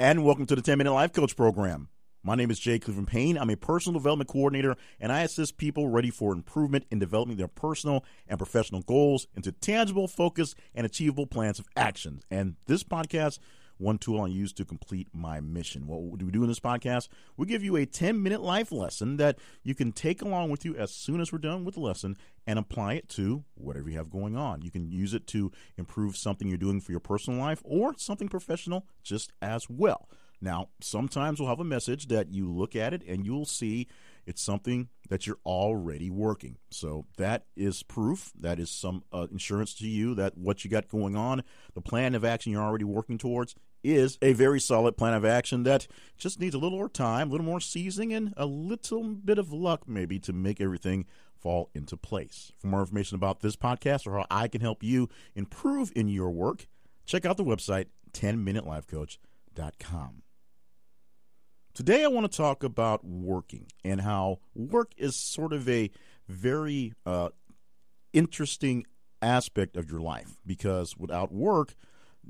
[0.00, 1.90] and welcome to the 10 Minute Life Coach Program.
[2.22, 3.36] My name is Jay Cleveland Payne.
[3.36, 7.48] I'm a personal development coordinator, and I assist people ready for improvement in developing their
[7.48, 12.22] personal and professional goals into tangible, focused, and achievable plans of action.
[12.30, 13.40] And this podcast
[13.80, 15.86] one tool I use to complete my mission.
[15.86, 17.08] What do we do in this podcast?
[17.36, 20.76] We give you a 10 minute life lesson that you can take along with you
[20.76, 22.16] as soon as we're done with the lesson
[22.46, 24.62] and apply it to whatever you have going on.
[24.62, 28.28] You can use it to improve something you're doing for your personal life or something
[28.28, 30.08] professional just as well.
[30.42, 33.88] Now, sometimes we'll have a message that you look at it and you'll see
[34.26, 36.56] it's something that you're already working.
[36.70, 38.32] So that is proof.
[38.38, 41.42] That is some uh, insurance to you that what you got going on,
[41.74, 45.62] the plan of action you're already working towards, is a very solid plan of action
[45.64, 45.86] that
[46.18, 49.52] just needs a little more time, a little more seasoning, and a little bit of
[49.52, 51.06] luck maybe to make everything
[51.38, 52.52] fall into place.
[52.58, 56.30] For more information about this podcast or how I can help you improve in your
[56.30, 56.66] work,
[57.06, 60.22] check out the website 10minutelifecoach.com.
[61.72, 65.90] Today I want to talk about working and how work is sort of a
[66.28, 67.30] very uh,
[68.12, 68.86] interesting
[69.22, 71.74] aspect of your life because without work,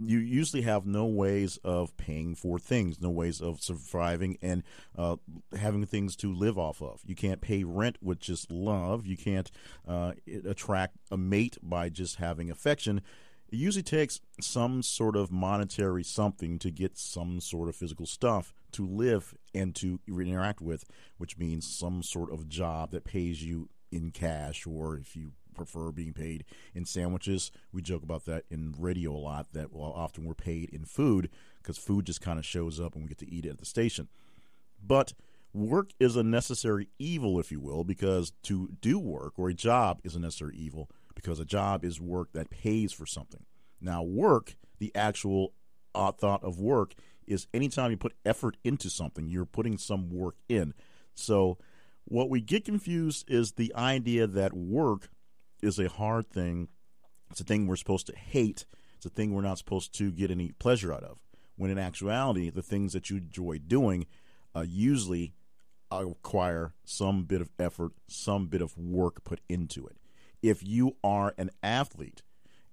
[0.03, 4.63] you usually have no ways of paying for things, no ways of surviving and
[4.97, 5.17] uh,
[5.59, 7.01] having things to live off of.
[7.05, 9.07] You can't pay rent with just love.
[9.07, 9.51] You can't
[9.87, 10.13] uh,
[10.49, 13.03] attract a mate by just having affection.
[13.53, 18.55] It usually takes some sort of monetary something to get some sort of physical stuff
[18.73, 20.85] to live and to interact with,
[21.19, 25.93] which means some sort of job that pays you in cash or if you prefer
[25.93, 26.45] being paid
[26.75, 27.51] in sandwiches.
[27.73, 31.29] We joke about that in radio a lot that well, often we're paid in food
[31.59, 33.67] because food just kind of shows up and we get to eat it at the
[33.67, 34.09] station.
[34.85, 35.13] But
[35.53, 40.01] work is a necessary evil, if you will, because to do work or a job
[40.03, 43.45] is a necessary evil because a job is work that pays for something.
[43.81, 45.53] Now, work, the actual
[45.95, 46.95] uh, thought of work,
[47.27, 50.73] is anytime you put effort into something, you're putting some work in.
[51.15, 51.59] So,
[52.05, 55.11] what we get confused is the idea that work
[55.63, 56.69] is a hard thing.
[57.31, 58.65] It's a thing we're supposed to hate.
[58.97, 61.21] It's a thing we're not supposed to get any pleasure out of.
[61.57, 64.07] When in actuality, the things that you enjoy doing
[64.55, 65.35] uh, usually
[65.93, 69.97] require some bit of effort, some bit of work put into it.
[70.43, 72.23] If you are an athlete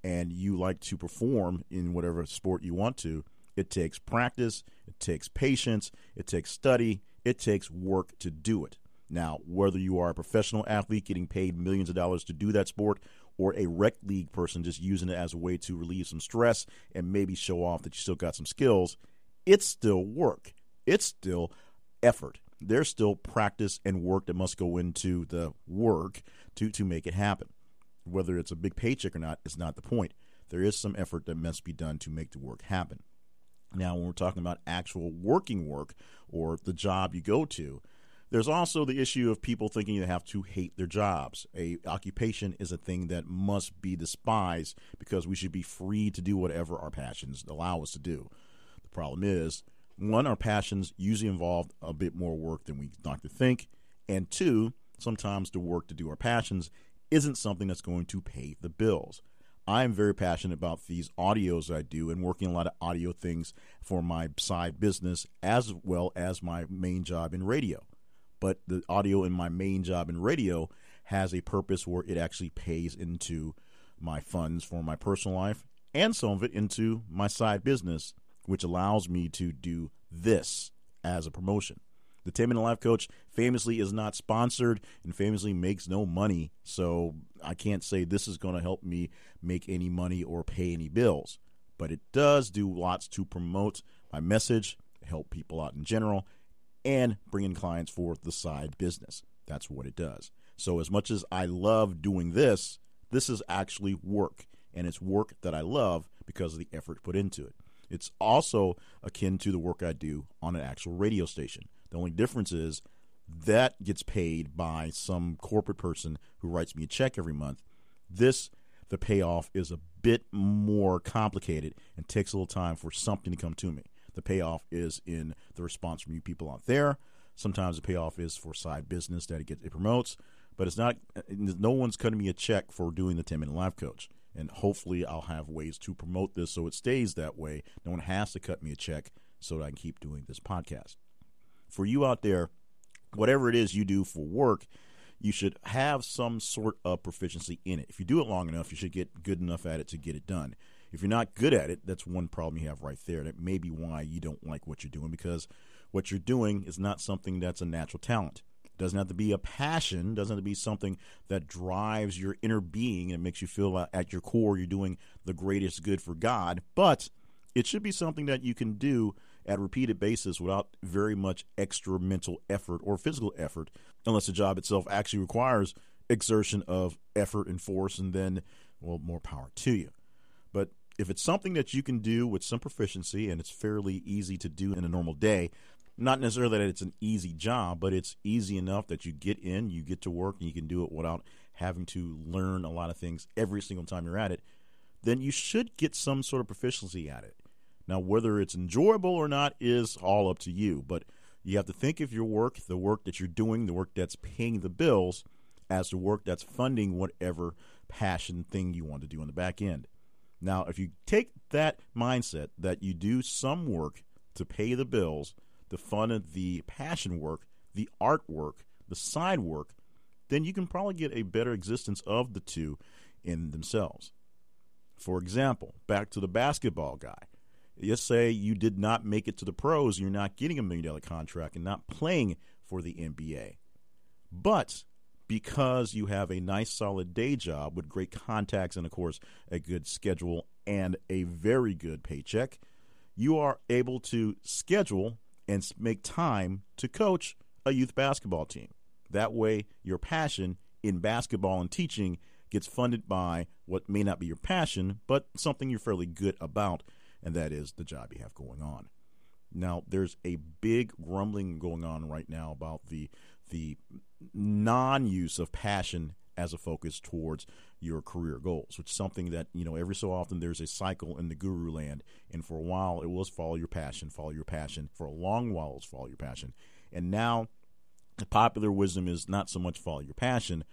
[0.03, 3.25] and you like to perform in whatever sport you want to,
[3.55, 8.77] it takes practice, it takes patience, it takes study, it takes work to do it.
[9.09, 12.67] Now, whether you are a professional athlete getting paid millions of dollars to do that
[12.67, 12.99] sport,
[13.37, 16.65] or a rec league person just using it as a way to relieve some stress
[16.93, 18.97] and maybe show off that you still got some skills,
[19.45, 20.53] it's still work.
[20.85, 21.51] It's still
[22.01, 22.39] effort.
[22.59, 26.21] There's still practice and work that must go into the work
[26.55, 27.49] to, to make it happen.
[28.03, 30.13] Whether it's a big paycheck or not is not the point.
[30.49, 33.03] There is some effort that must be done to make the work happen.
[33.75, 35.93] Now, when we're talking about actual working work
[36.29, 37.81] or the job you go to,
[38.29, 41.47] there's also the issue of people thinking they have to hate their jobs.
[41.55, 46.21] A occupation is a thing that must be despised because we should be free to
[46.21, 48.29] do whatever our passions allow us to do.
[48.83, 49.63] The problem is,
[49.97, 53.67] one, our passions usually involve a bit more work than we like to think,
[54.09, 56.69] and two, sometimes the work to do our passions
[57.09, 59.21] isn't something that's going to pay the bills.
[59.65, 63.11] I am very passionate about these audios I do and working a lot of audio
[63.11, 67.85] things for my side business as well as my main job in radio
[68.39, 70.69] but the audio in my main job in radio
[71.05, 73.55] has a purpose where it actually pays into
[73.99, 78.13] my funds for my personal life and some of it into my side business,
[78.45, 80.71] which allows me to do this
[81.03, 81.79] as a promotion.
[82.25, 87.15] The 10 Minute Life Coach famously is not sponsored and famously makes no money, so
[87.41, 89.09] I can't say this is going to help me
[89.41, 91.39] make any money or pay any bills.
[91.77, 93.81] But it does do lots to promote
[94.11, 96.27] my message, help people out in general,
[96.87, 99.21] and bring in clients for the side business.
[99.45, 100.31] That's what it does.
[100.55, 102.79] So, as much as I love doing this,
[103.11, 107.15] this is actually work, and it's work that I love because of the effort put
[107.15, 107.53] into it.
[107.89, 111.67] It's also akin to the work I do on an actual radio station.
[111.89, 112.81] The only difference is
[113.45, 117.61] that gets paid by some corporate person who writes me a check every month.
[118.09, 118.49] This,
[118.89, 123.37] the payoff is a bit more complicated and takes a little time for something to
[123.37, 123.83] come to me.
[124.17, 126.97] The payoff is in the response from you people out there.
[127.35, 130.17] Sometimes the payoff is for side business that it gets it promotes,
[130.57, 130.97] but it's not.
[131.29, 135.05] No one's cutting me a check for doing the ten minute life coach, and hopefully
[135.05, 137.61] I'll have ways to promote this so it stays that way.
[137.85, 140.39] No one has to cut me a check so that I can keep doing this
[140.39, 140.95] podcast.
[141.69, 142.49] For you out there,
[143.13, 144.65] whatever it is you do for work,
[145.21, 147.85] you should have some sort of proficiency in it.
[147.87, 150.15] If you do it long enough, you should get good enough at it to get
[150.15, 150.55] it done.
[150.91, 153.23] If you're not good at it, that's one problem you have right there.
[153.23, 155.47] That may be why you don't like what you're doing because
[155.91, 158.41] what you're doing is not something that's a natural talent.
[158.63, 160.97] It doesn't have to be a passion, doesn't have to be something
[161.27, 165.33] that drives your inner being and makes you feel at your core you're doing the
[165.33, 167.09] greatest good for God, but
[167.55, 171.99] it should be something that you can do at repeated basis without very much extra
[171.99, 173.69] mental effort or physical effort,
[174.05, 175.73] unless the job itself actually requires
[176.09, 178.41] exertion of effort and force, and then,
[178.79, 179.89] well, more power to you.
[180.97, 184.49] If it's something that you can do with some proficiency and it's fairly easy to
[184.49, 185.51] do in a normal day,
[185.97, 189.69] not necessarily that it's an easy job, but it's easy enough that you get in,
[189.69, 191.23] you get to work, and you can do it without
[191.53, 194.41] having to learn a lot of things every single time you're at it,
[195.03, 197.35] then you should get some sort of proficiency at it.
[197.87, 201.03] Now, whether it's enjoyable or not is all up to you, but
[201.43, 204.15] you have to think of your work, the work that you're doing, the work that's
[204.15, 205.23] paying the bills,
[205.69, 207.55] as the work that's funding whatever
[207.87, 209.87] passion thing you want to do on the back end.
[210.41, 214.03] Now, if you take that mindset that you do some work
[214.35, 215.33] to pay the bills,
[215.69, 219.73] to fund the passion work, the artwork, the side work,
[220.29, 222.77] then you can probably get a better existence of the two
[223.23, 224.11] in themselves.
[224.97, 227.23] For example, back to the basketball guy.
[227.79, 230.85] Let's say you did not make it to the pros, you're not getting a million
[230.85, 233.57] dollar contract and not playing for the NBA.
[234.31, 234.83] But
[235.27, 239.19] because you have a nice solid day job with great contacts and of course
[239.51, 242.59] a good schedule and a very good paycheck,
[243.15, 248.69] you are able to schedule and make time to coach a youth basketball team.
[249.09, 252.17] That way your passion in basketball and teaching
[252.49, 256.83] gets funded by what may not be your passion, but something you're fairly good about,
[257.21, 258.87] and that is the job you have going on.
[259.53, 263.09] Now, there's a big grumbling going on right now about the
[263.49, 263.77] the
[264.33, 267.47] non-use of passion as a focus towards
[267.79, 271.17] your career goals, which is something that, you know, every so often there's a cycle
[271.17, 272.03] in the guru land.
[272.31, 274.89] And for a while it was follow your passion, follow your passion.
[274.93, 276.53] For a long while it was follow your passion.
[276.91, 277.47] And now
[278.17, 280.63] the popular wisdom is not so much follow your passion,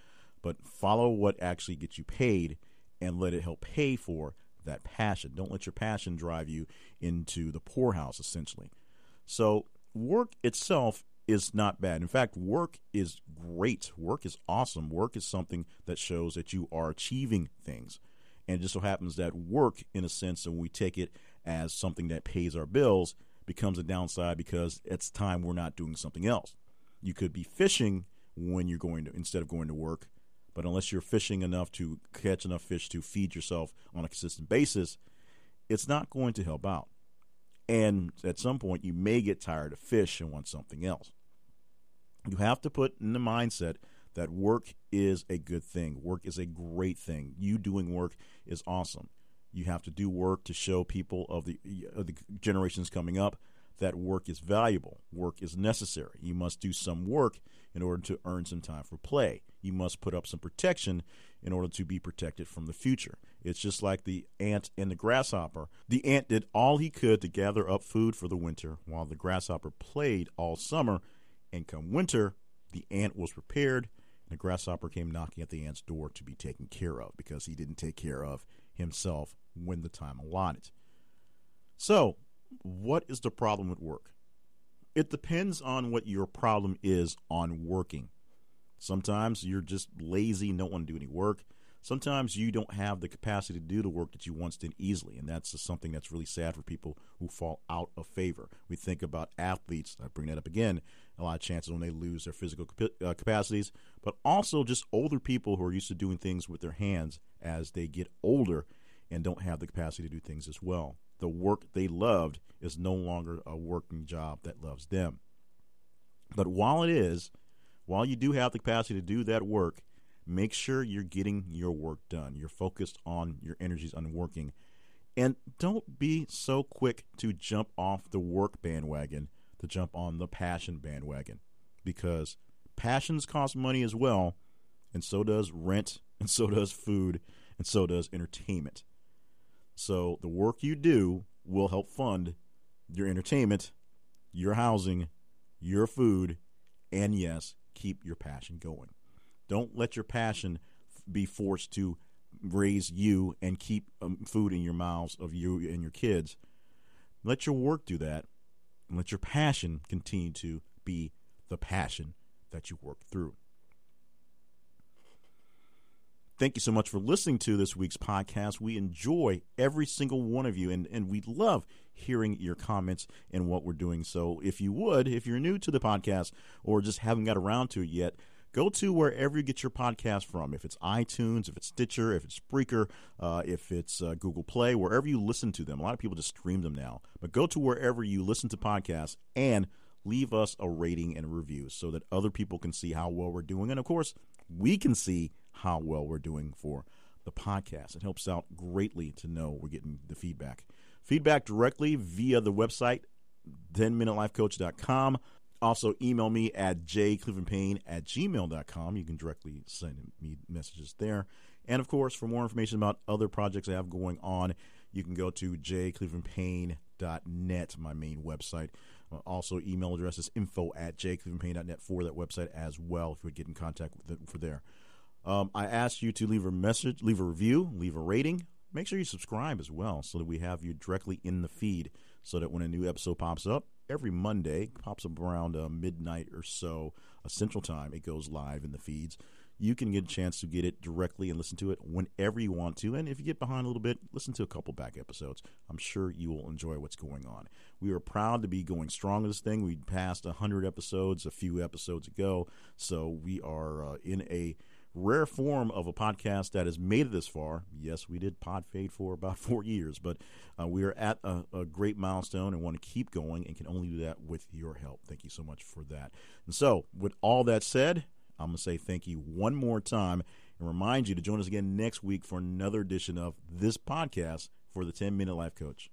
[0.42, 2.58] but follow what actually gets you paid
[3.00, 4.34] and let it help pay for
[4.64, 5.32] that passion.
[5.34, 6.66] Don't let your passion drive you
[7.00, 8.70] into the poorhouse, essentially.
[9.26, 12.02] So, work itself is not bad.
[12.02, 13.92] In fact, work is great.
[13.96, 14.90] Work is awesome.
[14.90, 18.00] Work is something that shows that you are achieving things.
[18.46, 21.16] And it just so happens that work, in a sense, when we take it
[21.46, 23.14] as something that pays our bills,
[23.46, 26.54] becomes a downside because it's time we're not doing something else.
[27.00, 28.04] You could be fishing
[28.36, 30.08] when you're going to, instead of going to work,
[30.54, 34.48] but unless you're fishing enough to catch enough fish to feed yourself on a consistent
[34.48, 34.98] basis,
[35.68, 36.88] it's not going to help out.
[37.68, 41.12] And at some point, you may get tired of fish and want something else.
[42.28, 43.76] You have to put in the mindset
[44.14, 46.00] that work is a good thing.
[46.02, 47.34] Work is a great thing.
[47.38, 48.16] You doing work
[48.46, 49.08] is awesome.
[49.52, 51.58] You have to do work to show people of the,
[51.94, 53.36] of the generations coming up
[53.78, 55.00] that work is valuable.
[55.12, 56.18] Work is necessary.
[56.20, 57.38] You must do some work
[57.74, 59.42] in order to earn some time for play.
[59.60, 61.02] You must put up some protection
[61.42, 63.18] in order to be protected from the future.
[63.42, 65.68] It's just like the ant and the grasshopper.
[65.88, 69.16] The ant did all he could to gather up food for the winter, while the
[69.16, 71.00] grasshopper played all summer.
[71.52, 72.34] And come winter,
[72.72, 73.88] the ant was prepared,
[74.26, 77.46] and the grasshopper came knocking at the ant's door to be taken care of because
[77.46, 80.70] he didn't take care of himself when the time allotted.
[81.76, 82.16] So,
[82.62, 84.10] what is the problem with work?
[84.94, 88.10] It depends on what your problem is on working.
[88.78, 91.44] Sometimes you're just lazy, don't want to do any work.
[91.84, 95.18] Sometimes you don't have the capacity to do the work that you once did easily,
[95.18, 98.48] and that's something that's really sad for people who fall out of favor.
[98.70, 100.80] We think about athletes, I bring that up again,
[101.18, 103.70] a lot of chances when they lose their physical uh, capacities,
[104.02, 107.72] but also just older people who are used to doing things with their hands as
[107.72, 108.64] they get older
[109.10, 110.96] and don't have the capacity to do things as well.
[111.24, 115.20] The work they loved is no longer a working job that loves them.
[116.36, 117.30] But while it is,
[117.86, 119.80] while you do have the capacity to do that work,
[120.26, 122.34] make sure you're getting your work done.
[122.36, 124.52] You're focused on your energies on working.
[125.16, 129.28] And don't be so quick to jump off the work bandwagon
[129.60, 131.40] to jump on the passion bandwagon
[131.86, 132.36] because
[132.76, 134.36] passions cost money as well,
[134.92, 137.20] and so does rent, and so does food,
[137.56, 138.84] and so does entertainment.
[139.74, 142.34] So the work you do will help fund
[142.88, 143.72] your entertainment,
[144.32, 145.08] your housing,
[145.60, 146.38] your food,
[146.92, 148.90] and yes, keep your passion going.
[149.48, 150.58] Don't let your passion
[151.10, 151.96] be forced to
[152.42, 156.36] raise you and keep um, food in your mouths of you and your kids.
[157.22, 158.26] Let your work do that,
[158.88, 161.12] and let your passion continue to be
[161.48, 162.14] the passion
[162.50, 163.34] that you work through.
[166.36, 168.60] Thank you so much for listening to this week's podcast.
[168.60, 173.46] We enjoy every single one of you, and, and we love hearing your comments and
[173.46, 174.02] what we're doing.
[174.02, 176.32] So, if you would, if you're new to the podcast
[176.64, 178.16] or just haven't got around to it yet,
[178.50, 180.52] go to wherever you get your podcast from.
[180.52, 184.74] If it's iTunes, if it's Stitcher, if it's Spreaker, uh, if it's uh, Google Play,
[184.74, 185.78] wherever you listen to them.
[185.78, 187.00] A lot of people just stream them now.
[187.20, 189.68] But go to wherever you listen to podcasts and
[190.04, 193.30] leave us a rating and a review so that other people can see how well
[193.30, 193.70] we're doing.
[193.70, 194.14] And of course,
[194.48, 196.84] we can see how well we're doing for
[197.24, 197.96] the podcast.
[197.96, 200.64] It helps out greatly to know we're getting the feedback.
[201.02, 203.00] Feedback directly via the website,
[203.74, 205.18] 10minutelifecoach.com.
[205.62, 208.96] Also, email me at jclevelandpayne at gmail.com.
[208.96, 211.26] You can directly send me messages there.
[211.66, 214.54] And of course, for more information about other projects I have going on,
[214.92, 218.68] you can go to jclevelandpayne.net, my main website.
[219.14, 223.28] Uh, also, email address is info at jclevelandpayne.net for that website as well if you
[223.28, 224.62] would get in contact with it for there.
[225.24, 228.46] Um, I ask you to leave a message, leave a review, leave a rating.
[228.72, 231.90] Make sure you subscribe as well so that we have you directly in the feed
[232.22, 236.28] so that when a new episode pops up, every Monday, pops up around uh, midnight
[236.34, 236.92] or so,
[237.24, 239.16] a Central Time, it goes live in the feeds.
[239.58, 242.52] You can get a chance to get it directly and listen to it whenever you
[242.52, 242.94] want to.
[242.94, 245.42] And if you get behind a little bit, listen to a couple back episodes.
[245.70, 247.48] I'm sure you will enjoy what's going on.
[247.80, 249.64] We are proud to be going strong with this thing.
[249.64, 252.48] We passed 100 episodes a few episodes ago.
[252.76, 254.56] So we are uh, in a
[254.94, 257.64] rare form of a podcast that has made it this far.
[257.76, 260.18] Yes, we did pod fade for about four years, but
[260.58, 263.66] uh, we are at a, a, great milestone and want to keep going and can
[263.66, 265.00] only do that with your help.
[265.06, 266.12] Thank you so much for that.
[266.46, 268.04] And so, with all that said,
[268.38, 270.22] I'm going to say thank you one more time
[270.58, 274.48] and remind you to join us again next week for another edition of this podcast
[274.72, 275.90] for the 10 Minute Life Coach.